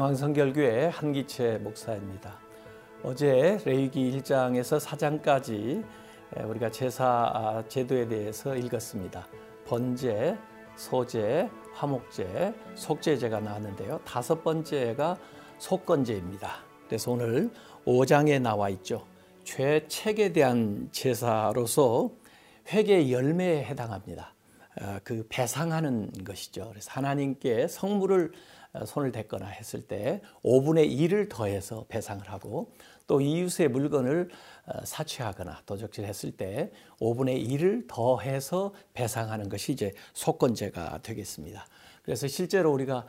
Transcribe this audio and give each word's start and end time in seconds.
중앙성결교회 0.00 0.86
한기채 0.86 1.58
목사입니다. 1.58 2.38
어제 3.02 3.58
레위기 3.66 4.10
1장에서 4.18 4.80
4장까지 4.80 5.84
우리가 6.42 6.70
제사 6.70 7.30
아, 7.34 7.62
제도에 7.68 8.08
대해서 8.08 8.56
읽었습니다. 8.56 9.28
번제, 9.66 10.38
소제, 10.74 11.50
화목제, 11.74 12.54
속제제가 12.76 13.40
나왔는데요. 13.40 14.00
다섯 14.06 14.42
번째가 14.42 15.18
속건제입니다. 15.58 16.50
그래서 16.86 17.10
오늘 17.10 17.50
5장에 17.84 18.40
나와 18.40 18.70
있죠. 18.70 19.04
죄책에 19.44 20.32
대한 20.32 20.88
제사로서 20.92 22.10
회개 22.68 23.12
열매에 23.12 23.64
해당합니다. 23.64 24.34
아, 24.80 24.98
그 25.04 25.26
배상하는 25.28 26.10
것이죠. 26.24 26.68
그래서 26.70 26.90
하나님께 26.92 27.68
성물을 27.68 28.32
어, 28.32 28.59
손을 28.84 29.12
댔거나 29.12 29.46
했을 29.46 29.82
때 29.82 30.20
5분의 30.44 30.96
1을 30.96 31.28
더해서 31.28 31.84
배상을 31.88 32.28
하고 32.28 32.72
또 33.06 33.20
이웃의 33.20 33.68
물건을 33.68 34.28
어, 34.66 34.84
사취하거나 34.84 35.62
도적질했을 35.66 36.32
때 36.32 36.70
5분의 37.00 37.48
1을 37.48 37.88
더해서 37.88 38.72
배상하는 38.94 39.48
것이 39.48 39.72
이제 39.72 39.92
속건제가 40.14 41.00
되겠습니다. 41.02 41.66
그래서 42.02 42.26
실제로 42.28 42.72
우리가 42.72 43.06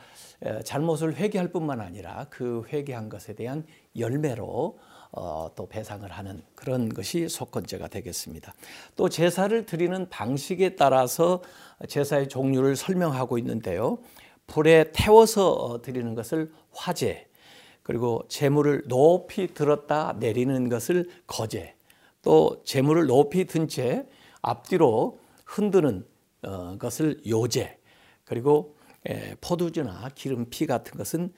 잘못을 0.64 1.14
회개할 1.16 1.48
뿐만 1.48 1.80
아니라 1.80 2.26
그 2.30 2.64
회개한 2.72 3.08
것에 3.08 3.34
대한 3.34 3.64
열매로 3.96 4.78
어, 5.12 5.50
또 5.54 5.68
배상을 5.68 6.10
하는 6.10 6.42
그런 6.54 6.88
것이 6.88 7.28
속건제가 7.28 7.88
되겠습니다. 7.88 8.54
또 8.96 9.08
제사를 9.08 9.66
드리는 9.66 10.08
방식에 10.08 10.74
따라서 10.74 11.42
제사의 11.86 12.28
종류를 12.28 12.76
설명하고 12.76 13.36
있는데요. 13.38 13.98
불에 14.52 14.92
태워서 14.92 15.52
어, 15.52 15.80
드리는 15.80 16.14
것을 16.14 16.52
화제, 16.72 17.26
그리고 17.82 18.22
재물을 18.28 18.82
높이 18.86 19.46
들었다 19.54 20.14
내리는 20.18 20.68
것을 20.68 21.08
거제, 21.26 21.74
또 22.20 22.62
재물을 22.62 23.06
높이 23.06 23.46
든 23.46 23.66
채 23.66 24.06
앞뒤로 24.42 25.18
흔드는 25.46 26.06
어, 26.42 26.76
것을 26.78 27.22
요제, 27.26 27.78
그리고 28.24 28.76
포도주나 29.40 30.10
기름피 30.14 30.66
같은 30.66 30.98
것은 30.98 31.32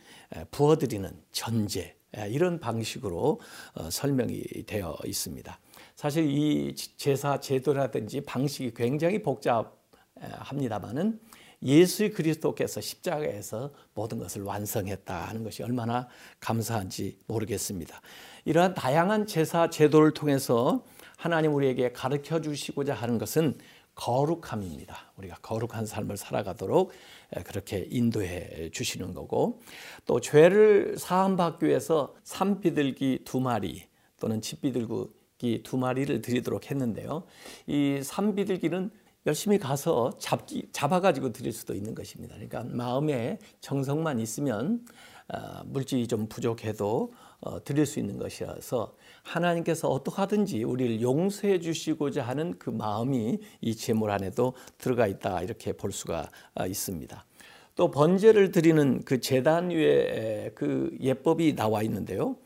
부어드리는 0.51 1.09
전제, 1.31 1.97
이런 2.31 2.59
방식으로 2.59 3.41
어, 3.75 3.91
설명이 3.91 4.65
되어 4.67 4.99
있습니다. 5.05 5.61
사실 5.95 6.29
이 6.29 6.75
제사 6.75 7.39
제도라든지 7.39 8.23
방식이 8.23 8.75
굉장히 8.75 9.23
복잡합니다만은 9.23 11.21
예수 11.65 12.11
그리스도께서 12.11 12.81
십자가에서 12.81 13.73
모든 13.95 14.19
것을 14.19 14.43
완성했다 14.43 15.29
하는 15.29 15.45
것이 15.45 15.63
얼마나 15.63 16.09
감사한지 16.41 17.19
모르겠습니다. 17.27 18.01
이러한 18.45 18.75
다양한 18.75 19.27
제사 19.27 19.71
제도를 19.71 20.13
통해서 20.13 20.85
하나님 21.17 21.55
우리에게 21.55 21.93
가르쳐 21.93 22.41
주시고자 22.41 22.95
하는 22.95 23.19
것은 23.19 23.57
거룩함입니다. 23.95 25.13
우리가 25.17 25.37
거룩한 25.37 25.87
삶을 25.87 26.17
살아가도록 26.17 26.91
그렇게 27.45 27.87
인도해 27.89 28.71
주시는 28.71 29.15
거고 29.15 29.63
또 30.05 30.21
죄를 30.21 30.97
사함받기 30.99 31.67
위해서 31.67 32.15
산비둘기 32.25 33.21
두 33.25 33.41
마리 33.41 33.87
또는 34.21 34.41
집비둘기 34.41 35.63
두 35.63 35.77
마리를 35.77 36.21
드리도록 36.21 36.71
했는데요. 36.71 37.25
이 37.67 38.01
산비둘기는 38.03 38.91
열심히 39.27 39.59
가서 39.59 40.13
잡기, 40.19 40.69
잡아가지고 40.73 41.33
드릴 41.33 41.53
수도 41.53 41.75
있는 41.75 41.95
것입니다. 41.95 42.35
그러니까 42.35 42.65
마음에 42.65 43.39
정성만 43.61 44.21
있으면 44.21 44.85
어, 45.29 45.63
물질이 45.65 46.07
좀 46.07 46.29
부족해도 46.29 47.13
어, 47.41 47.65
드릴 47.65 47.87
수 47.87 47.99
있는 47.99 48.19
것이어서 48.19 48.95
하나님께서 49.23 49.89
어떻게 49.89 50.17
하든지 50.17 50.65
우리를 50.65 51.01
용서해 51.01 51.61
주시고자 51.61 52.23
하는 52.23 52.59
그 52.59 52.69
마음이 52.69 53.39
이 53.63 53.75
제물 53.75 54.11
안에도 54.11 54.55
들어가 54.77 55.07
있다 55.07 55.43
이렇게 55.43 55.73
볼 55.73 55.93
수가 55.93 56.29
어, 56.55 56.67
있습니다. 56.67 57.25
또 57.77 57.91
번제를 57.91 58.53
드리는 58.53 59.03
그 59.05 59.21
제단 59.21 59.71
위에 59.71 60.53
그 60.55 60.97
예법이 61.01 61.57
나와 61.57 61.83
있는데요. 61.83 62.37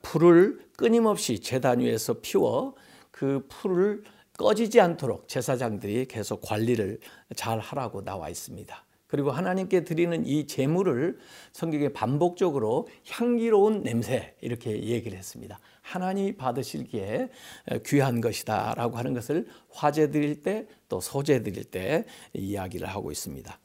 풀을 0.00 0.60
끊임없이 0.76 1.40
제단 1.40 1.80
위에서 1.80 2.14
피워 2.22 2.74
그 3.10 3.44
풀을 3.50 4.02
꺼지지 4.40 4.80
않도록 4.80 5.28
제사장들이 5.28 6.06
계속 6.06 6.40
관리를 6.40 6.98
잘 7.36 7.58
하라고 7.58 8.02
나와 8.02 8.30
있습니다. 8.30 8.84
그리고 9.06 9.30
하나님께 9.30 9.84
드리는 9.84 10.24
이 10.24 10.46
제물을 10.46 11.18
성경에 11.52 11.90
반복적으로 11.90 12.88
향기로운 13.06 13.82
냄새 13.82 14.34
이렇게 14.40 14.82
얘기를 14.82 15.18
했습니다. 15.18 15.58
하나님이 15.82 16.36
받으실기에 16.36 17.28
귀한 17.84 18.22
것이다 18.22 18.74
라고 18.76 18.96
하는 18.96 19.12
것을 19.12 19.46
화제 19.68 20.10
드릴 20.10 20.40
때 20.40 20.66
또 20.88 21.00
소제 21.00 21.42
드릴 21.42 21.64
때 21.64 22.06
이야기를 22.32 22.88
하고 22.88 23.12
있습니다. 23.12 23.58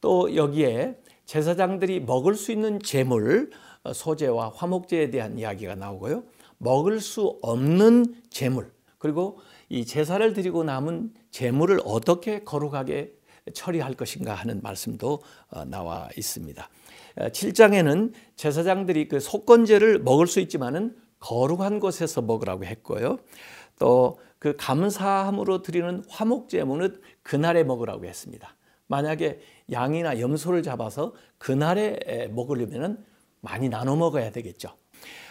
또 0.00 0.36
여기에 0.36 0.96
제사장들이 1.26 2.00
먹을 2.00 2.36
수 2.36 2.52
있는 2.52 2.80
제물 2.80 3.50
어, 3.82 3.92
소제와 3.92 4.52
화목제에 4.54 5.10
대한 5.10 5.38
이야기가 5.38 5.74
나오고요. 5.74 6.22
먹을 6.58 7.00
수 7.00 7.38
없는 7.42 8.14
제물 8.30 8.70
그리고 8.98 9.40
이 9.70 9.86
제사를 9.86 10.32
드리고 10.34 10.64
남은 10.64 11.14
제물을 11.30 11.80
어떻게 11.84 12.44
거룩하게 12.44 13.14
처리할 13.54 13.94
것인가 13.94 14.34
하는 14.34 14.60
말씀도 14.62 15.22
어, 15.48 15.64
나와 15.64 16.10
있습니다. 16.18 16.68
7장에는 17.16 18.10
어, 18.10 18.12
제사장들이 18.36 19.08
그 19.08 19.18
속건제를 19.18 20.00
먹을 20.00 20.26
수 20.26 20.40
있지만은 20.40 20.94
거룩한 21.20 21.80
곳에서 21.80 22.20
먹으라고 22.20 22.64
했고요. 22.66 23.18
또 23.78 24.18
그 24.40 24.56
감사함으로 24.56 25.62
드리는 25.62 26.02
화목제물은 26.08 27.00
그날에 27.22 27.62
먹으라고 27.62 28.06
했습니다. 28.06 28.56
만약에 28.86 29.38
양이나 29.70 30.18
염소를 30.18 30.64
잡아서 30.64 31.14
그날에 31.38 32.28
먹으려면 32.32 33.04
많이 33.42 33.68
나눠 33.68 33.94
먹어야 33.94 34.32
되겠죠. 34.32 34.70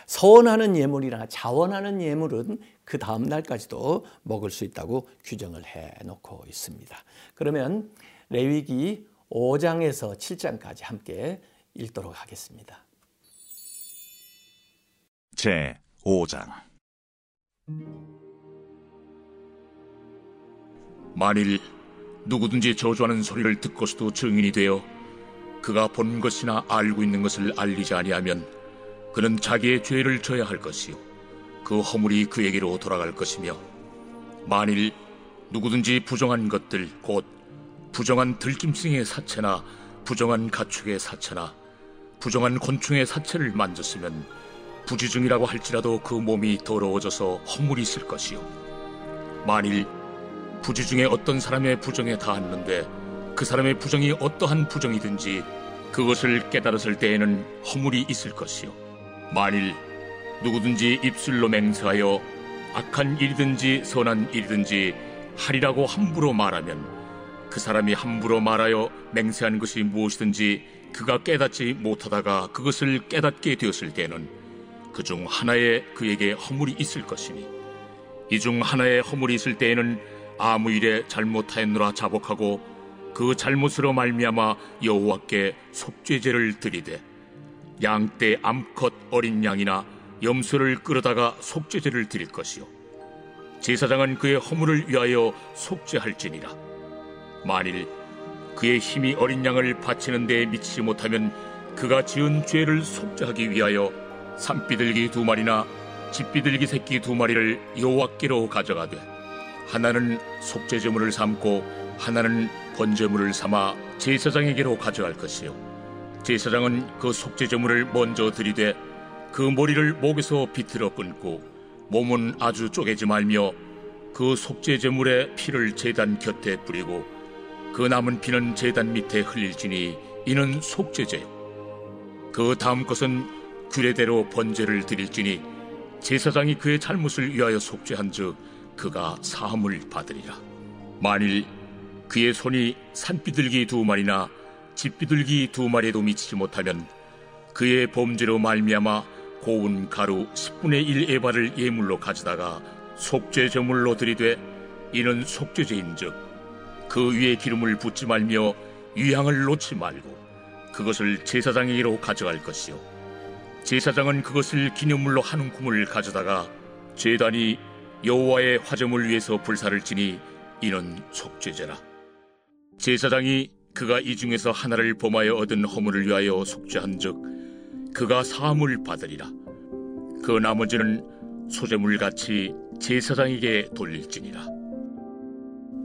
서원하는 0.05 0.75
예물이나 0.75 1.27
자원하는 1.27 2.01
예물은 2.01 2.59
그 2.83 2.97
다음 2.97 3.23
날까지도 3.23 4.05
먹을 4.23 4.49
수 4.49 4.63
있다고 4.63 5.07
규정을 5.23 5.65
해 5.65 5.93
놓고 6.03 6.45
있습니다. 6.47 6.97
그러면 7.35 7.91
레위기 8.29 9.07
5장에서 9.29 10.17
7장까지 10.17 10.83
함께 10.83 11.41
읽도록 11.75 12.19
하겠습니다. 12.19 12.83
제 15.35 15.77
5장 16.03 16.49
만일 21.13 21.59
누구든지 22.25 22.75
저주하는 22.75 23.23
소리를 23.23 23.61
듣고서도 23.61 24.11
증인이 24.11 24.51
되어 24.51 24.83
그가 25.61 25.87
본 25.87 26.19
것이나 26.19 26.65
알고 26.67 27.03
있는 27.03 27.21
것을 27.21 27.53
알리지 27.57 27.93
아니하면 27.93 28.58
그는 29.13 29.39
자기의 29.39 29.83
죄를 29.83 30.21
져야 30.21 30.45
할 30.45 30.59
것이요. 30.59 30.95
그 31.63 31.81
허물이 31.81 32.25
그에게로 32.25 32.77
돌아갈 32.79 33.13
것이며 33.13 33.57
만일 34.45 34.91
누구든지 35.51 36.01
부정한 36.01 36.49
것들 36.49 36.89
곧 37.01 37.25
부정한 37.91 38.39
들짐승의 38.39 39.05
사체나 39.05 39.63
부정한 40.05 40.49
가축의 40.49 40.99
사체나 40.99 41.53
부정한 42.19 42.59
곤충의 42.59 43.05
사체를 43.05 43.51
만졌으면 43.51 44.25
부지중이라고 44.85 45.45
할지라도 45.45 45.99
그 46.01 46.15
몸이 46.15 46.57
더러워져서 46.63 47.37
허물이 47.37 47.83
있을 47.83 48.07
것이요. 48.07 48.43
만일 49.45 49.85
부지 50.61 50.85
중에 50.85 51.05
어떤 51.05 51.39
사람의 51.39 51.79
부정에 51.79 52.17
닿았는데 52.17 52.87
그 53.35 53.45
사람의 53.45 53.79
부정이 53.79 54.13
어떠한 54.13 54.67
부정이든지 54.67 55.43
그것을 55.91 56.49
깨달았을 56.49 56.97
때에는 56.97 57.45
허물이 57.63 58.05
있을 58.09 58.31
것이요 58.31 58.88
만일 59.33 59.73
누구든지 60.43 60.99
입술로 61.03 61.49
맹세하여 61.49 62.21
악한 62.73 63.19
일이든지 63.19 63.83
선한 63.83 64.33
일이든지 64.33 64.93
하리라고 65.37 65.85
함부로 65.85 66.33
말하면 66.33 66.85
그 67.49 67.59
사람이 67.59 67.93
함부로 67.93 68.39
말하여 68.39 68.89
맹세한 69.11 69.59
것이 69.59 69.83
무엇이든지 69.83 70.63
그가 70.93 71.19
깨닫지 71.23 71.73
못하다가 71.73 72.47
그것을 72.51 73.07
깨닫게 73.07 73.55
되었을 73.55 73.93
때는 73.93 74.27
그 74.93 75.03
중 75.03 75.25
하나에 75.27 75.81
그에게 75.93 76.33
허물이 76.33 76.75
있을 76.79 77.03
것이니 77.03 77.47
이 78.31 78.39
중 78.39 78.61
하나에 78.61 78.99
허물이 78.99 79.35
있을 79.35 79.57
때에는 79.57 79.99
아무 80.37 80.71
일에 80.71 81.07
잘못하였노라 81.07 81.93
자복하고 81.93 82.59
그 83.13 83.35
잘못으로 83.35 83.93
말미암아 83.93 84.55
여호와께 84.83 85.55
속죄제를 85.71 86.59
드리되 86.59 87.01
양 87.81 88.09
떼 88.17 88.37
암컷 88.41 88.93
어린 89.09 89.43
양이나 89.43 89.85
염소를 90.21 90.83
끌어다가 90.83 91.35
속죄제를 91.39 92.09
드릴 92.09 92.27
것이요. 92.27 92.67
제사장은 93.61 94.17
그의 94.17 94.35
허물을 94.35 94.89
위하여 94.89 95.33
속죄할지니라. 95.55 96.49
만일 97.45 97.87
그의 98.55 98.79
힘이 98.79 99.13
어린 99.13 99.45
양을 99.45 99.79
바치는 99.79 100.27
데에 100.27 100.45
미치지 100.45 100.81
못하면 100.81 101.31
그가 101.75 102.03
지은 102.03 102.45
죄를 102.45 102.83
속죄하기 102.83 103.51
위하여 103.51 103.91
산비둘기 104.37 105.11
두 105.11 105.23
마리나 105.23 105.65
집비둘기 106.11 106.67
새끼 106.67 106.99
두 106.99 107.15
마리를 107.15 107.59
여호와께로 107.79 108.49
가져가되 108.49 108.97
하나는 109.67 110.19
속죄제물을 110.41 111.11
삼고 111.11 111.95
하나는 111.97 112.49
번제물을 112.75 113.33
삼아 113.33 113.75
제사장에게로 113.99 114.77
가져갈 114.77 115.13
것이요 115.13 115.68
제사장은 116.23 116.99
그 116.99 117.13
속죄제물을 117.13 117.85
먼저 117.93 118.31
들이되 118.31 118.75
그 119.31 119.41
머리를 119.41 119.93
목에서 119.93 120.47
비틀어 120.51 120.93
끊고 120.93 121.41
몸은 121.89 122.35
아주 122.39 122.69
쪼개지 122.69 123.05
말며 123.05 123.51
그 124.13 124.35
속죄제물의 124.35 125.35
피를 125.35 125.75
제단 125.75 126.19
곁에 126.19 126.57
뿌리고 126.57 127.05
그 127.73 127.83
남은 127.83 128.21
피는 128.21 128.55
제단 128.55 128.93
밑에 128.93 129.21
흘릴지니 129.21 129.97
이는 130.25 130.59
속죄제요. 130.61 131.39
그 132.33 132.55
다음 132.59 132.85
것은 132.85 133.25
규례대로 133.71 134.29
번제를 134.29 134.85
드릴지니 134.85 135.41
제사장이 136.01 136.55
그의 136.55 136.79
잘못을 136.79 137.33
위하여 137.33 137.59
속죄한즉 137.59 138.35
그가 138.75 139.17
사함을 139.21 139.81
받으리라. 139.89 140.35
만일 140.99 141.45
그의 142.07 142.33
손이 142.33 142.75
산비둘기 142.93 143.67
두 143.67 143.83
마리나 143.83 144.29
집비둘기 144.79 145.49
두 145.51 145.67
마리에도 145.67 146.01
미치지 146.01 146.37
못하면 146.37 146.87
그의 147.53 147.87
범죄로 147.87 148.39
말미암아 148.39 149.03
고운 149.41 149.89
가루 149.89 150.25
10분의 150.33 150.87
1 150.87 151.11
에바를 151.11 151.57
예물로 151.57 151.99
가져다가 151.99 152.61
속죄 152.95 153.49
제물로 153.49 153.97
드리되 153.97 154.37
이는 154.93 155.25
속죄제인즉 155.25 156.87
그 156.87 157.13
위에 157.13 157.35
기름을 157.35 157.77
붓지 157.77 158.05
말며 158.05 158.53
위향을 158.95 159.43
놓지 159.43 159.75
말고 159.75 160.17
그것을 160.71 161.25
제사장에게로 161.25 161.99
가져갈 161.99 162.41
것이요. 162.41 162.79
제사장은 163.65 164.23
그것을 164.23 164.73
기념물로 164.75 165.19
한 165.19 165.41
움큼을 165.41 165.87
가져다가 165.87 166.47
제단이 166.95 167.59
여호와의 168.05 168.59
화점을 168.59 169.09
위해서 169.09 169.43
불사를 169.43 169.77
지니 169.81 170.21
이는 170.61 171.03
속죄제라. 171.11 171.77
제사장이 172.77 173.58
그가 173.73 173.99
이 173.99 174.15
중에서 174.15 174.51
하나를 174.51 174.95
범하여 174.95 175.35
얻은 175.35 175.65
허물을 175.65 176.07
위하여 176.07 176.43
속죄한즉 176.43 177.93
그가 177.93 178.23
사함을 178.23 178.83
받으리라. 178.83 179.31
그 180.23 180.31
나머지는 180.31 181.03
소재물같이 181.49 182.53
제사장에게 182.79 183.69
돌릴지니라. 183.75 184.45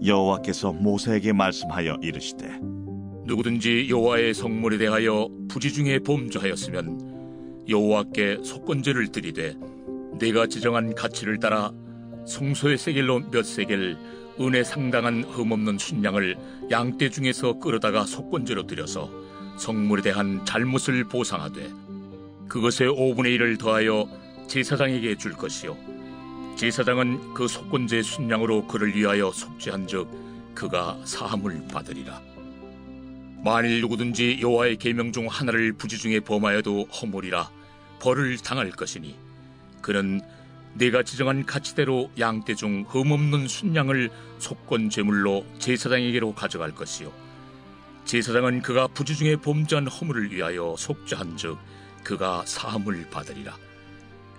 여호와께서 0.05 0.73
모세에게 0.73 1.33
말씀하여 1.33 1.99
이르시되 2.03 2.61
누구든지 3.25 3.89
여호와의 3.89 4.35
성물에 4.35 4.77
대하여 4.77 5.29
부지 5.49 5.73
중에 5.73 5.99
범죄하였으면 6.01 7.65
여호와께 7.69 8.41
속건제를 8.43 9.09
드리되 9.09 9.55
내가 10.19 10.47
지정한 10.47 10.95
가치를 10.95 11.39
따라 11.39 11.73
성소의 12.27 12.77
세겔로 12.77 13.31
몇 13.31 13.45
세겔 13.45 13.97
은혜 14.41 14.65
상당한 14.65 15.23
흠없는 15.23 15.79
순양을 15.79 16.37
양떼 16.71 17.11
중에서 17.11 17.59
끌어다가 17.59 18.05
속건제로 18.05 18.67
드려서 18.67 19.11
성물에 19.59 20.03
대한 20.03 20.45
잘못을 20.45 21.05
보상하되 21.05 21.71
그것의 22.49 22.91
5분의 22.91 23.39
1을 23.39 23.59
더하여 23.59 24.09
제사장에게 24.49 25.17
줄 25.17 25.33
것이요. 25.33 25.77
제사장은 26.57 27.35
그 27.35 27.49
속건제 27.49 28.03
순양으로 28.03 28.67
그를 28.67 28.95
위하여 28.95 29.31
속죄한즉 29.33 30.55
그가 30.55 30.99
사함을 31.05 31.67
받으리라. 31.73 32.21
만일 33.45 33.81
누구든지 33.83 34.39
여호와의 34.41 34.77
계명 34.79 35.13
중 35.13 35.27
하나를 35.27 35.75
부지 35.75 35.99
중에 35.99 36.21
범하여도 36.21 36.85
허물이라 36.85 37.51
벌을 38.01 38.39
당할 38.39 38.71
것이니 38.71 39.17
그는 39.83 40.21
내가 40.75 41.03
지정한 41.03 41.47
가치대로 41.47 42.11
양떼 42.19 42.55
중 42.55 42.85
흠없는 42.89 43.47
순양을 43.47 44.11
속건 44.39 44.91
제물로 44.91 45.47
제사장에게로 45.59 46.35
가져갈 46.35 46.75
것이요. 46.75 47.13
제사장은 48.05 48.63
그가 48.63 48.89
부지 48.89 49.17
중에 49.17 49.37
범죄한 49.37 49.87
허물을 49.87 50.33
위하여 50.33 50.75
속죄한즉 50.77 51.59
그가 52.03 52.45
사함을 52.45 53.09
받으리라. 53.11 53.57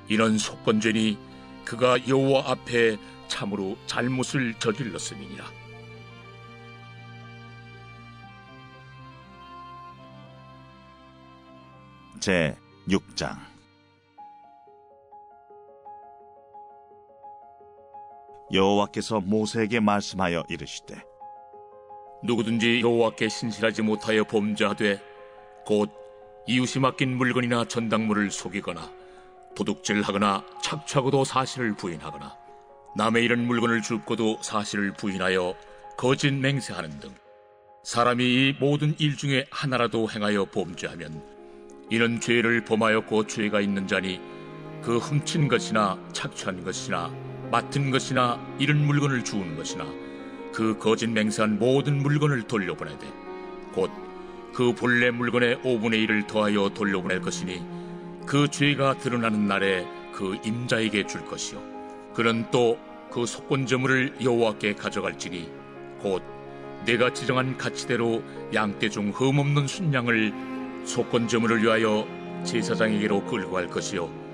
이는 0.09 0.37
속건죄니 0.37 1.17
그가 1.63 2.07
여호와 2.07 2.51
앞에 2.51 2.97
참으로 3.27 3.77
잘못을 3.87 4.53
저질렀음이니라. 4.59 5.45
제 12.19 12.57
6장 12.87 13.54
여호와께서 18.51 19.21
모세에게 19.21 19.79
말씀하여 19.79 20.43
이르시되 20.49 21.01
누구든지 22.23 22.81
여호와께 22.81 23.29
신실하지 23.29 23.81
못하여 23.81 24.23
범죄하되 24.23 25.01
곧 25.65 25.91
이웃이 26.47 26.81
맡긴 26.81 27.17
물건이나 27.17 27.65
전당물을 27.65 28.31
속이거나 28.31 28.91
도둑질하거나 29.55 30.45
착취하고도 30.61 31.23
사실을 31.23 31.75
부인하거나 31.75 32.37
남의 32.97 33.23
이런 33.23 33.45
물건을 33.45 33.81
줍고도 33.81 34.39
사실을 34.41 34.93
부인하여 34.93 35.55
거짓 35.97 36.31
맹세하는 36.31 36.99
등 36.99 37.13
사람이 37.83 38.23
이 38.23 38.55
모든 38.59 38.95
일 38.99 39.17
중에 39.17 39.45
하나라도 39.51 40.09
행하여 40.09 40.45
범죄하면 40.45 41.23
이는 41.91 42.19
죄를 42.19 42.65
범하였고 42.65 43.27
죄가 43.27 43.61
있는 43.61 43.87
자니 43.87 44.19
그 44.81 44.97
훔친 44.97 45.47
것이나 45.47 45.97
착취한 46.11 46.63
것이나 46.63 47.13
맡은 47.51 47.91
것이나 47.91 48.39
이런 48.59 48.85
물건을 48.85 49.23
주는 49.23 49.55
것이나 49.55 49.85
그 50.53 50.77
거짓 50.77 51.07
맹세한 51.07 51.59
모든 51.59 51.97
물건을 51.97 52.43
돌려보내되 52.43 53.07
곧 53.73 54.05
그 54.55 54.73
본래 54.73 55.11
물건의 55.11 55.57
5분의 55.57 56.07
1을 56.07 56.27
더하여 56.27 56.69
돌려보낼 56.69 57.19
것이니 57.19 57.61
그 58.25 58.47
죄가 58.47 58.99
드러나는 58.99 59.49
날에 59.49 59.85
그 60.13 60.37
임자에게 60.45 61.07
줄 61.07 61.25
것이요. 61.25 61.61
그는 62.13 62.49
또 62.51 62.77
그 63.11 63.25
속건제물을 63.25 64.17
여호와께 64.21 64.75
가져갈지니 64.75 65.49
곧 65.99 66.21
내가 66.85 67.13
지정한 67.13 67.57
가치대로 67.57 68.21
양떼 68.53 68.89
중 68.89 69.11
흠없는 69.11 69.67
순양을 69.67 70.33
속건제물을 70.83 71.63
위하여 71.63 72.05
제사장에게로 72.43 73.23
끌고 73.23 73.51
갈 73.51 73.67
것이요 73.67 74.24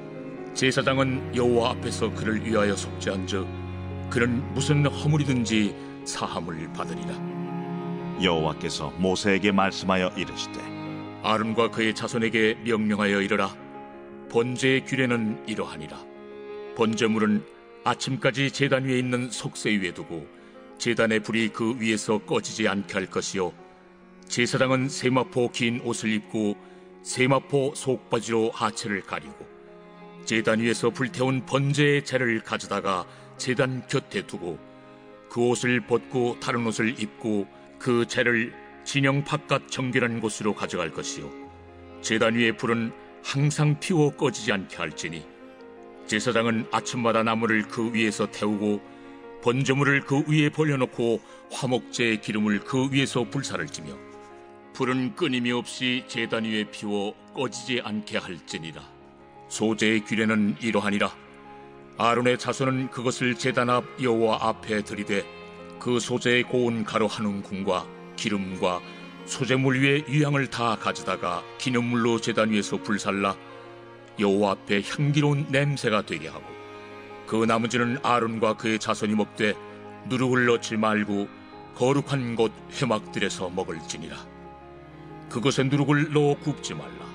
제사장은 0.54 1.36
여호와 1.36 1.72
앞에서 1.72 2.14
그를 2.14 2.46
위하여 2.46 2.76
속죄한즉 2.76 3.48
그는 4.10 4.54
무슨 4.54 4.86
허물이든지 4.86 5.76
사함을 6.06 6.72
받으리라 6.74 7.14
여호와께서 8.22 8.92
모세에게 8.98 9.52
말씀하여 9.52 10.10
이르시되 10.18 10.60
아론과 11.24 11.72
그의 11.72 11.96
자손에게 11.96 12.60
명령하여 12.66 13.22
이르라 13.22 13.62
번제의 14.32 14.86
규례는 14.86 15.44
이러하니라. 15.46 16.06
번제물은 16.78 17.44
아침까지 17.84 18.52
제단 18.52 18.86
위에 18.86 18.98
있는 18.98 19.30
속세 19.30 19.72
위에 19.72 19.94
두고 19.94 20.26
제단의 20.78 21.20
불이 21.20 21.50
그 21.50 21.76
위에서 21.78 22.20
꺼지지 22.20 22.66
않게 22.70 22.94
할 22.94 23.08
것이요. 23.08 23.52
제사장은 24.30 24.88
세마포 24.88 25.52
긴 25.52 25.82
옷을 25.84 26.14
입고 26.14 26.56
세마포 27.04 27.74
속바지로 27.76 28.52
하체를 28.52 29.02
가리고 29.02 29.51
제단 30.26 30.60
위에서 30.60 30.90
불태운 30.90 31.46
번제의 31.46 32.06
재를 32.06 32.42
가져다가 32.42 33.06
제단 33.38 33.88
곁에 33.88 34.26
두고 34.26 34.60
그 35.30 35.42
옷을 35.42 35.82
벗고 35.82 36.38
다른 36.40 36.66
옷을 36.68 37.00
입고 37.02 37.48
그 37.80 38.06
재를 38.08 38.54
진영 38.84 39.24
바깥 39.24 39.70
정결한 39.70 40.20
곳으로 40.20 40.54
가져갈 40.54 40.92
것이요. 40.92 41.30
제단 42.02 42.36
위의 42.36 42.58
불은 42.58 42.92
항상 43.24 43.80
피워 43.80 44.10
꺼지지 44.10 44.52
않게 44.52 44.76
할지니 44.76 45.26
제사장은 46.08 46.68
아침마다 46.72 47.24
나무를 47.24 47.64
그 47.64 47.94
위에서 47.94 48.30
태우고 48.32 48.82
번제물을 49.44 50.02
그 50.02 50.24
위에 50.28 50.50
벌려놓고 50.50 51.22
화목제의 51.52 52.22
기름을 52.22 52.62
그 52.62 52.92
위에서 52.92 53.24
불사를 53.24 53.66
지며 53.68 53.98
불은 54.74 55.16
끊임이 55.16 55.52
없이 55.52 56.04
제단 56.08 56.46
위에 56.46 56.66
피워 56.66 57.16
꺼지지 57.34 57.82
않게 57.84 58.18
할지니라 58.18 59.01
소제의 59.52 60.06
규례는 60.06 60.56
이러하니라. 60.62 61.14
아론의 61.98 62.40
자손은 62.40 62.90
그것을 62.90 63.36
제단 63.36 63.70
앞 63.70 63.84
여호와 64.02 64.48
앞에 64.48 64.82
들이되 64.82 65.26
그 65.78 66.00
소제의 66.00 66.44
고운 66.44 66.86
가루 66.86 67.06
한 67.06 67.26
움큼과 67.26 67.86
기름과 68.16 68.80
소재물 69.26 69.84
위에 69.84 70.06
유향을 70.08 70.48
다 70.48 70.78
가져다가 70.78 71.44
기념물로 71.58 72.22
제단 72.22 72.52
위에서 72.52 72.78
불살라 72.78 73.36
여호와 74.20 74.52
앞에 74.52 74.84
향기로운 74.84 75.48
냄새가 75.50 76.06
되게 76.06 76.30
하고 76.30 76.46
그 77.28 77.44
나머지는 77.44 77.98
아론과 78.04 78.56
그의 78.56 78.80
자손이 78.80 79.16
먹되 79.16 79.54
누룩을 80.08 80.46
넣지 80.46 80.78
말고 80.78 81.28
거룩한 81.76 82.38
곳 82.38 82.54
회막들에서 82.82 83.50
먹을지니라. 83.50 84.16
그것에 85.30 85.64
누룩을 85.64 86.14
넣어 86.14 86.36
굽지 86.36 86.74
말라 86.74 87.11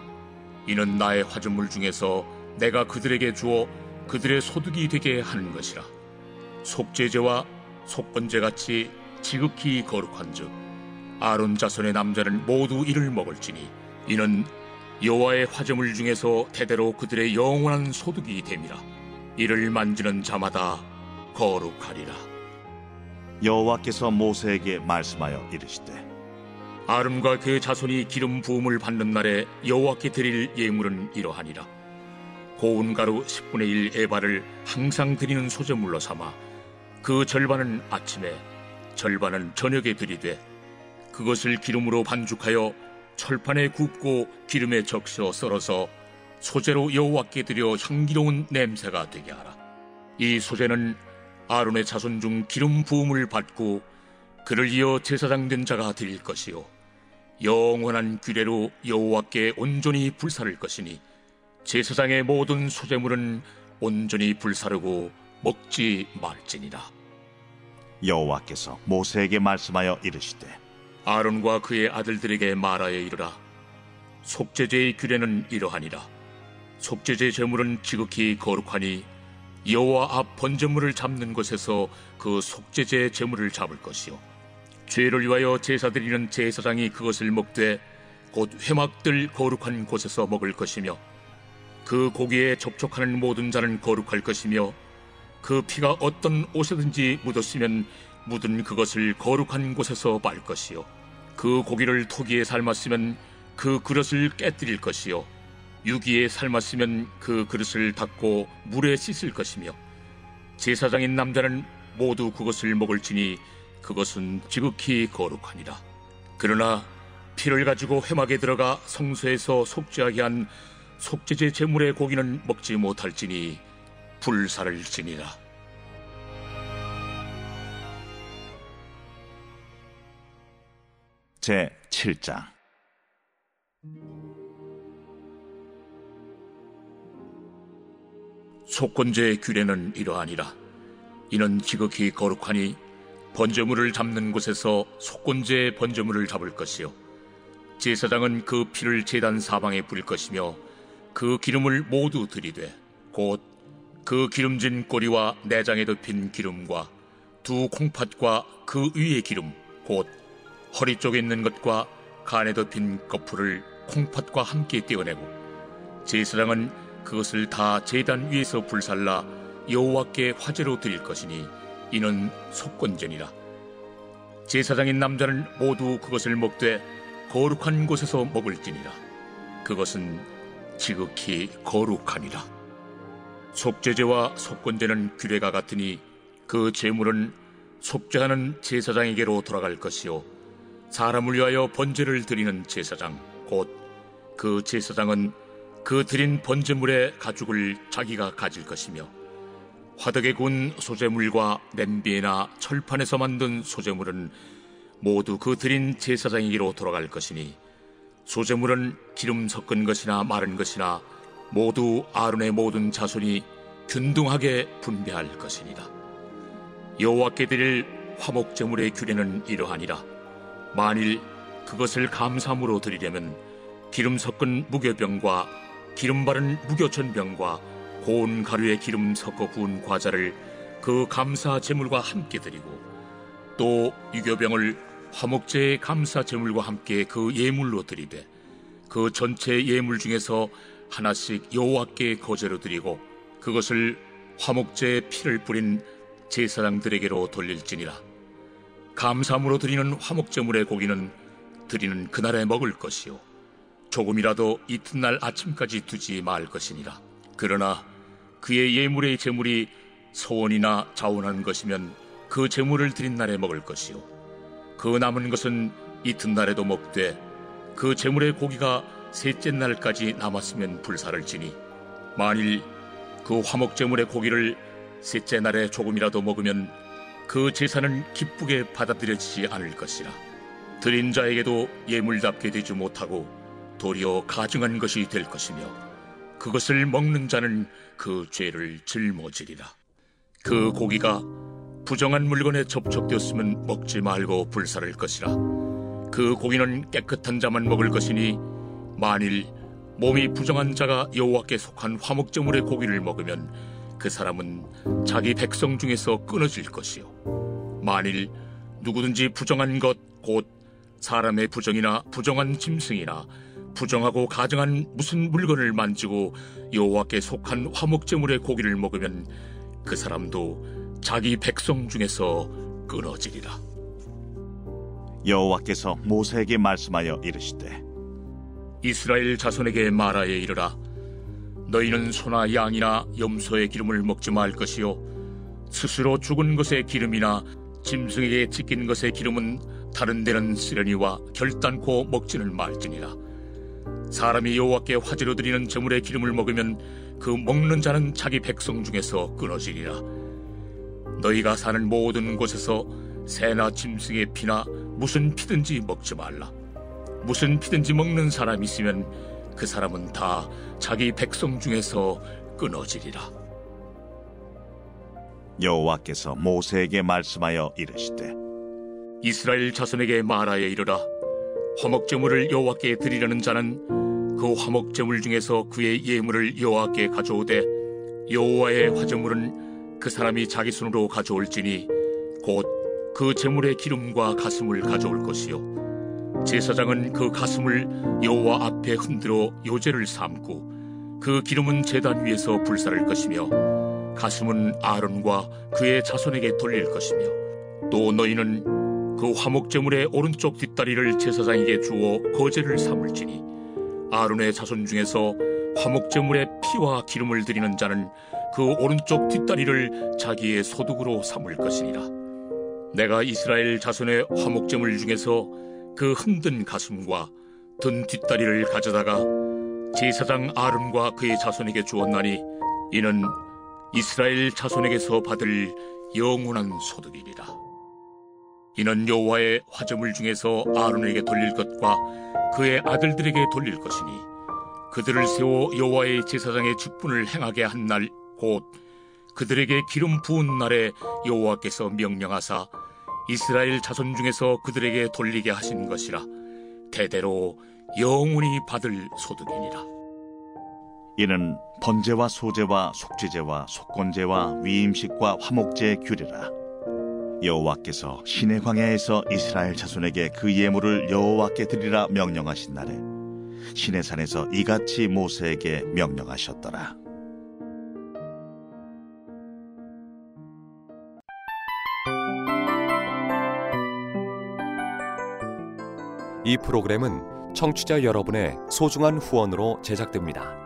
이는 0.67 0.99
나의 0.99 1.23
화전물 1.25 1.71
중에서 1.71 2.27
내가 2.59 2.85
그들에게 2.85 3.35
주어 3.35 3.69
그들의 4.09 4.41
소득이 4.41 4.89
되게 4.89 5.21
하는 5.21 5.53
것이라. 5.53 5.83
속죄제와 6.65 7.45
속건제 7.87 8.41
같이 8.41 8.91
지극히 9.23 9.85
거룩한즉 9.85 10.51
아론 11.21 11.57
자손의 11.57 11.93
남자는 11.93 12.47
모두 12.47 12.85
이를 12.87 13.11
먹을지니 13.11 13.69
이는 14.09 14.45
여호와의 15.03 15.47
화제물 15.47 15.95
중에서 15.95 16.47
대대로 16.53 16.93
그들의 16.93 17.35
영원한 17.35 17.93
소득이 17.93 18.43
됨이라. 18.43 18.77
이를 19.37 19.71
만지는 19.71 20.23
자마다 20.23 20.79
거룩하리라. 21.35 22.15
여호와께서 23.45 24.11
모세에게 24.11 24.79
말씀하여 24.79 25.51
이르시되 25.53 26.06
아름과 26.87 27.41
그의 27.41 27.61
자손이 27.61 28.07
기름 28.09 28.41
부음을 28.41 28.79
받는 28.79 29.11
날에 29.11 29.47
여호와께 29.67 30.11
드릴 30.13 30.51
예물은 30.57 31.11
이러하니라 31.15 31.67
고운 32.59 32.95
가루 32.95 33.25
10분의 33.25 33.69
1 33.95 33.97
에바를 34.03 34.45
항상 34.65 35.17
드리는 35.17 35.49
소재물로 35.49 36.01
삼아 36.01 36.33
그 37.03 37.27
절반은 37.27 37.83
아침에 37.91 38.35
절반은 38.95 39.53
저녁에 39.55 39.95
드리되 39.95 40.39
그것을 41.13 41.61
기름으로 41.61 42.03
반죽하여 42.03 42.75
철판에 43.17 43.69
굽고 43.69 44.29
기름에 44.47 44.83
적셔 44.83 45.33
썰어서 45.33 45.89
소재로 46.41 46.95
여호와께 46.95 47.43
드려 47.45 47.75
향기로운 47.77 48.47
냄새가 48.51 49.11
되게 49.11 49.33
하라. 49.33 49.57
이 50.19 50.39
소재는 50.39 50.95
아론의 51.49 51.85
자손 51.85 52.21
중 52.21 52.45
기름 52.49 52.85
부음을 52.85 53.27
받고 53.29 53.83
그를 54.45 54.69
이어 54.69 54.99
제사장 55.03 55.49
된 55.49 55.65
자가 55.65 55.93
드릴 55.93 56.23
것이요 56.23 56.76
영원한 57.43 58.19
규례로 58.23 58.71
여호와께 58.87 59.55
온전히 59.57 60.11
불사를 60.11 60.59
것이니 60.59 61.01
제사장의 61.65 62.23
모든 62.23 62.69
소재물은 62.69 63.43
온전히 63.81 64.35
불사르고 64.35 65.11
먹지 65.43 66.07
말지니라. 66.21 66.81
여호와께서 68.07 68.79
모세에게 68.85 69.39
말씀하여 69.39 69.99
이르시되 70.03 70.47
아론과 71.05 71.61
그의 71.61 71.89
아들들에게 71.91 72.55
말하여 72.55 72.99
이르라. 72.99 73.37
속죄제의 74.23 74.97
규례는 74.97 75.47
이러하니라. 75.51 76.07
속죄제 76.79 77.31
제물은 77.31 77.79
지극히 77.83 78.37
거룩하니 78.37 79.05
여호와 79.69 80.19
앞 80.19 80.37
번제물을 80.37 80.95
잡는 80.95 81.33
곳에서 81.33 81.89
그 82.19 82.41
속죄제 82.41 83.11
제물을 83.11 83.51
잡을 83.51 83.81
것이요. 83.83 84.19
죄를 84.87 85.23
위하여 85.23 85.59
제사 85.59 85.91
드리는 85.91 86.31
제사장이 86.31 86.91
그것을 86.91 87.31
먹되 87.31 87.81
곧 88.31 88.51
회막들 88.61 89.29
거룩한 89.29 89.87
곳에서 89.87 90.27
먹을 90.27 90.53
것이며 90.53 90.99
그 91.85 92.11
고기에 92.11 92.57
접촉하는 92.57 93.19
모든 93.19 93.51
자는 93.51 93.81
거룩할 93.81 94.21
것이며 94.21 94.73
그 95.41 95.63
피가 95.63 95.93
어떤 96.01 96.45
옷에든지 96.53 97.21
묻었으면 97.23 97.87
묻은 98.27 98.65
그것을 98.65 99.15
거룩한 99.15 99.75
곳에서 99.75 100.19
말 100.23 100.43
것이요. 100.43 100.85
그 101.37 101.63
고기를 101.63 102.09
토기에 102.09 102.43
삶았으면 102.45 103.17
그 103.55 103.81
그릇을 103.81 104.31
깨뜨릴 104.37 104.81
것이요. 104.81 105.25
유기에 105.85 106.29
삶았으면 106.29 107.07
그 107.21 107.47
그릇을 107.47 107.93
닦고 107.93 108.49
물에 108.65 108.97
씻을 108.97 109.33
것이며 109.33 109.73
제사장인 110.57 111.15
남자는 111.15 111.65
모두 111.97 112.33
그것을 112.33 112.75
먹을지니 112.75 113.39
그것은 113.87 114.41
지극히 114.49 115.07
거룩하니라. 115.07 115.81
그러나 116.39 116.85
피를 117.37 117.65
가지고 117.65 118.03
회막에 118.03 118.39
들어가 118.39 118.81
성소에서 118.85 119.65
속죄하게 119.65 120.23
한 120.23 120.49
속죄제 120.99 121.53
제물의 121.53 121.93
고기는 121.93 122.43
먹지 122.47 122.77
못할지니 122.77 123.59
불사를 124.21 124.83
지니라. 124.83 125.27
제 131.41 131.71
7장. 131.91 132.45
속건제의 138.67 139.41
규례는 139.41 139.93
이러하니라. 139.95 140.53
이는 141.31 141.61
지극히 141.61 142.11
거룩하니 142.11 142.86
번제물을 143.37 143.93
잡는 143.93 144.33
곳에서 144.33 144.85
속건제의 144.99 145.77
번제물을 145.77 146.27
잡을 146.27 146.55
것이요. 146.55 146.93
제사장은 147.79 148.45
그 148.45 148.65
피를 148.73 149.05
제단 149.05 149.39
사방에 149.39 149.83
뿌릴 149.83 150.05
것이며 150.05 150.57
그 151.13 151.39
기름을 151.39 151.83
모두 151.83 152.27
들이되 152.27 152.75
곧 153.13 153.57
그 154.07 154.29
기름진 154.29 154.87
꼬리와 154.87 155.35
내장에 155.43 155.85
덮인 155.85 156.31
기름과 156.31 156.89
두 157.43 157.69
콩팥과 157.69 158.47
그 158.65 158.89
위의 158.95 159.21
기름 159.21 159.53
곧 159.85 160.07
허리 160.79 160.95
쪽에 160.95 161.19
있는 161.19 161.43
것과 161.43 161.89
간에 162.25 162.55
덮인 162.55 163.01
거풀을 163.09 163.65
콩팥과 163.89 164.45
함께 164.45 164.87
떼어내고 164.87 166.05
제사장은 166.05 166.71
그것을 167.03 167.51
다 167.51 167.85
제단 167.85 168.31
위에서 168.31 168.65
불살라 168.65 169.27
여호와께 169.69 170.35
화제로 170.39 170.79
드릴 170.79 171.03
것이니 171.03 171.45
이는 171.93 172.31
속건전이라. 172.51 173.31
제사장인 174.47 174.99
남자는 174.99 175.45
모두 175.59 175.99
그것을 176.01 176.37
먹되 176.37 176.83
거룩한 177.31 177.87
곳에서 177.87 178.25
먹을지니라. 178.25 178.93
그것은 179.65 180.21
지극히 180.79 181.51
거룩하니라. 181.65 182.45
속죄제와 183.53 184.37
속건제는 184.37 185.17
규례가 185.19 185.51
같으니 185.51 185.99
그 186.47 186.71
제물은 186.73 187.33
속죄하는 187.81 188.59
제사장에게로 188.61 189.43
돌아갈 189.43 189.77
것이요. 189.81 190.23
사람을 190.91 191.35
위하여 191.35 191.69
번제를 191.69 192.25
드리는 192.27 192.65
제사장 192.67 193.19
곧 193.49 193.87
그 194.37 194.63
제사장은 194.63 195.33
그 195.83 196.05
드린 196.05 196.43
번제물의 196.43 197.15
가죽을 197.19 197.77
자기가 197.91 198.35
가질 198.35 198.67
것이며 198.67 199.09
화덕에 199.99 200.35
군 200.35 200.73
소재물과 200.79 201.59
냄비나 201.75 202.51
철판에서 202.59 203.19
만든 203.19 203.63
소재물은 203.63 204.31
모두 205.01 205.39
그 205.39 205.57
드린 205.57 205.99
제사장에게로 205.99 206.73
돌아갈 206.73 207.09
것이니 207.09 207.55
소재물은 208.25 208.97
기름 209.15 209.49
섞은 209.49 209.85
것이나 209.85 210.25
마른 210.25 210.57
것이나 210.57 211.01
모두 211.51 212.05
아론의 212.13 212.51
모든 212.51 212.91
자손이 212.91 213.43
균등하게 213.89 214.69
분배할 214.81 215.39
것이니라. 215.39 215.89
여호와께 216.99 217.47
드릴 217.47 217.87
화목 218.19 218.55
제물의 218.55 218.91
규례는 218.91 219.45
이러하니라. 219.47 220.03
만일 220.75 221.21
그것을 221.67 222.11
감사함으로 222.11 222.81
드리려면 222.81 223.37
기름 223.91 224.19
섞은 224.19 224.67
무교병과 224.69 225.49
기름 225.95 226.25
바른 226.25 226.59
무교전병과 226.69 227.76
고운 228.07 228.45
가루에 228.45 228.79
기름 228.79 229.17
섞어 229.17 229.51
구운 229.51 229.83
과자를 229.83 230.33
그 230.81 231.07
감사 231.09 231.59
제물과 231.59 231.99
함께 231.99 232.39
드리고 232.39 232.81
또 233.57 233.93
유교병을 234.15 234.79
화목제의 235.13 235.81
감사 235.81 236.23
제물과 236.23 236.63
함께 236.63 237.03
그 237.03 237.35
예물로 237.35 237.83
드리되 237.83 238.25
그 238.89 239.11
전체 239.11 239.67
예물 239.67 239.99
중에서 239.99 240.49
하나씩 240.89 241.53
여호와께 241.53 242.19
거제로 242.19 242.61
드리고 242.61 243.01
그것을 243.41 243.99
화목제의 244.39 245.09
피를 245.11 245.39
뿌린 245.39 245.83
제사장들에게로 246.29 247.33
돌릴지니라. 247.33 247.93
감사함으로 248.95 249.59
드리는 249.59 249.93
화목제물의 249.95 250.67
고기는 250.67 251.11
드리는 251.67 252.07
그날에 252.13 252.45
먹을 252.45 252.73
것이요. 252.73 253.19
조금이라도 253.91 254.61
이튿날 254.69 255.19
아침까지 255.21 255.81
두지 255.87 256.23
말 256.23 256.47
것이니라. 256.47 257.01
그러나 257.37 257.85
그의 258.47 258.77
예물의 258.77 259.19
제물이 259.19 259.67
소원이나 260.13 260.87
자원한 260.95 261.43
것이면 261.43 261.93
그 262.29 262.49
제물을 262.49 262.95
드린 262.95 263.17
날에 263.17 263.37
먹을 263.37 263.65
것이요. 263.65 264.01
그 264.79 264.99
남은 264.99 265.31
것은 265.31 265.73
이튿날에도 266.05 266.65
먹되 266.65 267.21
그 267.75 267.97
제물의 267.97 268.35
고기가 268.37 268.85
셋째 269.11 269.51
날까지 269.51 270.13
남았으면 270.21 270.83
불사를 270.83 271.21
지니 271.27 271.53
만일 272.17 272.63
그 273.25 273.41
화목제물의 273.41 274.07
고기를 274.07 274.57
셋째 275.01 275.41
날에 275.41 275.69
조금이라도 275.69 276.23
먹으면 276.23 276.71
그 277.27 277.53
제사는 277.53 278.05
기쁘게 278.15 278.73
받아들여지지 278.75 279.49
않을 279.49 279.75
것이라. 279.75 280.09
드린 280.81 281.11
자에게도 281.11 281.69
예물답게 281.89 282.53
되지 282.53 282.75
못하고 282.75 283.27
도리어 283.79 284.23
가증한 284.29 284.79
것이 284.79 285.09
될 285.09 285.25
것이며 285.25 285.86
그것을 286.47 286.87
먹는 286.87 287.27
자는 287.27 287.67
그 287.97 288.29
죄를 288.31 288.79
짊어지리라. 288.85 289.67
그 290.45 290.71
고기가 290.71 291.21
부정한 291.85 292.29
물건에 292.29 292.63
접촉되었으면 292.63 293.67
먹지 293.67 294.01
말고 294.01 294.51
불사를 294.51 294.93
것이라. 294.93 295.35
그 296.13 296.37
고기는 296.39 296.89
깨끗한 296.93 297.41
자만 297.41 297.65
먹을 297.65 297.91
것이니 297.91 298.39
만일 298.97 299.47
몸이 299.99 300.35
부정한 300.35 300.77
자가 300.77 301.09
여호와께 301.17 301.59
속한 301.59 301.99
화목제물의 302.01 302.63
고기를 302.63 303.01
먹으면 303.01 303.53
그 303.99 304.09
사람은 304.09 305.05
자기 305.05 305.35
백성 305.35 305.79
중에서 305.79 306.25
끊어질 306.27 306.71
것이요. 306.71 307.81
만일 307.83 308.31
누구든지 308.83 309.31
부정한 309.31 309.81
것 309.81 309.99
곧 310.23 310.47
사람의 311.01 311.49
부정이나 311.49 312.03
부정한 312.11 312.59
짐승이나 312.59 313.27
부정하고 313.77 314.27
가증한 314.27 314.87
무슨 314.95 315.31
물건을 315.31 315.73
만지고 315.73 316.35
여호와께 316.73 317.21
속한 317.21 317.71
화목제물의 317.73 318.39
고기를 318.39 318.75
먹으면 318.77 319.27
그 319.85 319.95
사람도 319.95 320.99
자기 321.01 321.37
백성 321.37 321.89
중에서 321.89 322.51
끊어지리라. 322.89 323.61
여호와께서 325.25 325.97
모세에게 326.03 326.57
말씀하여 326.57 327.21
이르시되 327.23 327.85
이스라엘 328.83 329.37
자손에게 329.37 329.91
말하여 329.91 330.31
이르라. 330.31 330.77
너희는 331.69 332.13
소나 332.13 332.53
양이나 332.55 333.07
염소의 333.19 333.69
기름을 333.69 334.03
먹지 334.03 334.31
말 334.31 334.53
것이요 334.53 334.97
스스로 335.71 336.19
죽은 336.19 336.57
것의 336.57 336.85
기름이나 336.87 337.43
짐승에게 337.85 338.51
찢긴 338.51 338.87
것의 338.87 339.13
기름은 339.13 339.93
다른 339.95 340.25
데는 340.25 340.55
쓰려니와 340.55 341.19
결단코 341.35 342.05
먹지는 342.05 342.55
말지니라. 342.55 343.26
사람이 344.11 344.57
여호와께 344.57 344.97
화제로 344.97 345.35
드리는 345.35 345.69
제물의 345.69 346.01
기름을 346.03 346.33
먹으면 346.33 346.79
그 347.19 347.31
먹는 347.31 347.81
자는 347.81 348.15
자기 348.15 348.41
백성 348.41 348.85
중에서 348.85 349.35
끊어지리라. 349.37 350.01
너희가 351.23 351.57
사는 351.57 351.89
모든 351.89 352.37
곳에서 352.37 352.87
새나 353.27 353.71
짐승의 353.71 354.27
피나 354.33 354.65
무슨 354.97 355.35
피든지 355.35 355.81
먹지 355.87 356.15
말라. 356.15 356.53
무슨 357.25 357.59
피든지 357.59 357.93
먹는 357.93 358.31
사람 358.31 358.63
있으면 358.63 359.05
그 359.57 359.67
사람은 359.67 360.13
다 360.13 360.49
자기 360.79 361.11
백성 361.11 361.59
중에서 361.59 362.23
끊어지리라. 362.57 363.21
여호와께서 365.61 366.35
모세에게 366.37 367.03
말씀하여 367.03 367.73
이르시되 367.77 368.35
이스라엘 369.23 369.73
자손에게 369.73 370.23
말하여 370.23 370.67
이르라. 370.67 371.16
화목제물을 371.79 372.51
여호와께 372.51 372.97
드리려는 372.97 373.41
자는 373.41 374.37
그 374.37 374.55
화목제물 374.55 375.21
중에서 375.21 375.65
그의 375.71 376.05
예물을 376.07 376.61
여호와께 376.61 377.09
가져오되 377.09 377.63
여호와의 378.31 378.97
화제물은 378.99 379.99
그 380.01 380.11
사람이 380.11 380.49
자기 380.49 380.71
손으로 380.71 381.09
가져올지니 381.09 381.89
곧 382.45 382.77
그 383.19 383.33
제물의 383.33 383.77
기름과 383.77 384.37
가슴을 384.37 384.83
가져올 384.83 385.23
것이요. 385.23 386.45
제사장은 386.47 387.15
그 387.15 387.31
가슴을 387.31 387.89
여호와 388.23 388.67
앞에 388.67 388.93
흔들어 388.93 389.51
요제를 389.65 390.07
삼고 390.07 391.19
그 391.23 391.41
기름은 391.43 391.83
제단 391.83 392.27
위에서 392.27 392.63
불사를 392.63 393.07
것이며 393.07 393.49
가슴은 394.15 394.75
아론과 394.83 395.49
그의 395.79 396.05
자손에게 396.05 396.59
돌릴 396.59 396.91
것이며 396.91 397.25
또 397.91 398.13
너희는 398.13 398.76
그 399.19 399.33
화목제물의 399.33 400.09
오른쪽 400.13 400.59
뒷다리를 400.59 401.19
제사장에게 401.19 401.81
주어 401.81 402.21
거제를 402.37 402.79
삼을지니 402.79 403.43
아론의 404.13 404.53
자손 404.53 404.87
중에서 404.87 405.35
화목제물의 405.79 406.49
피와 406.63 407.05
기름을 407.07 407.45
드리는 407.45 407.77
자는 407.77 408.09
그 408.55 408.75
오른쪽 408.75 409.29
뒷다리를 409.29 410.17
자기의 410.19 410.65
소득으로 410.65 411.23
삼을 411.23 411.57
것이니라 411.57 412.01
내가 412.95 413.23
이스라엘 413.23 413.79
자손의 413.81 414.27
화목제물 414.37 414.97
중에서 414.99 415.49
그 415.97 416.13
흔든 416.13 416.65
가슴과 416.65 417.29
든 417.81 418.07
뒷다리를 418.07 418.65
가져다가 418.65 419.19
제사장 419.99 420.53
아름과 420.55 421.13
그의 421.13 421.39
자손에게 421.39 421.85
주었나니 421.85 422.39
이는 422.93 423.23
이스라엘 423.95 424.51
자손에게서 424.51 425.23
받을 425.23 425.75
영원한 426.15 426.71
소득이니라. 426.81 427.66
이는 428.79 429.09
여호와의 429.09 429.63
화제물 429.71 430.13
중에서 430.13 430.65
아론에게 430.77 431.23
돌릴 431.23 431.55
것과 431.55 431.97
그의 432.55 432.83
아들들에게 432.85 433.47
돌릴 433.53 433.79
것이니 433.81 434.11
그들을 434.93 435.27
세워 435.27 435.71
여호와의 435.77 436.27
제사장의 436.27 436.77
직분을 436.77 437.27
행하게 437.29 437.65
한 437.65 437.87
날 437.87 438.09
곧 438.39 438.65
그들에게 439.35 439.83
기름 439.91 440.21
부은 440.23 440.59
날에 440.59 440.93
여호와께서 441.27 441.89
명령하사 441.91 442.67
이스라엘 443.31 443.81
자손 443.81 444.15
중에서 444.15 444.59
그들에게 444.63 445.09
돌리게 445.15 445.51
하신 445.51 445.89
것이라 445.89 446.21
대대로 446.93 447.59
영원히 447.99 448.61
받을 448.69 449.09
소득이니라. 449.19 449.85
이는 451.19 451.57
번제와 451.83 452.29
소제와 452.29 452.93
속죄제와 452.95 453.67
속건제와 453.69 454.61
위임식과 454.63 455.39
화목제의 455.41 455.97
규례라. 456.05 456.51
여호와께서 457.43 458.23
신의 458.25 458.61
광야에서 458.61 459.25
이스라엘 459.31 459.75
자손에게 459.75 460.31
그 460.37 460.55
예물을 460.55 461.11
여호와께 461.11 461.67
드리라 461.67 462.07
명령하신 462.11 462.75
날에 462.75 462.99
신의 463.75 464.03
산에서 464.03 464.49
이같이 464.53 465.09
모세에게 465.09 465.83
명령하셨더라. 465.95 466.97
이 476.45 476.57
프로그램은 476.59 477.55
청취자 477.55 478.05
여러분의 478.05 478.57
소중한 478.71 479.19
후원으로 479.19 479.81
제작됩니다. 479.83 480.66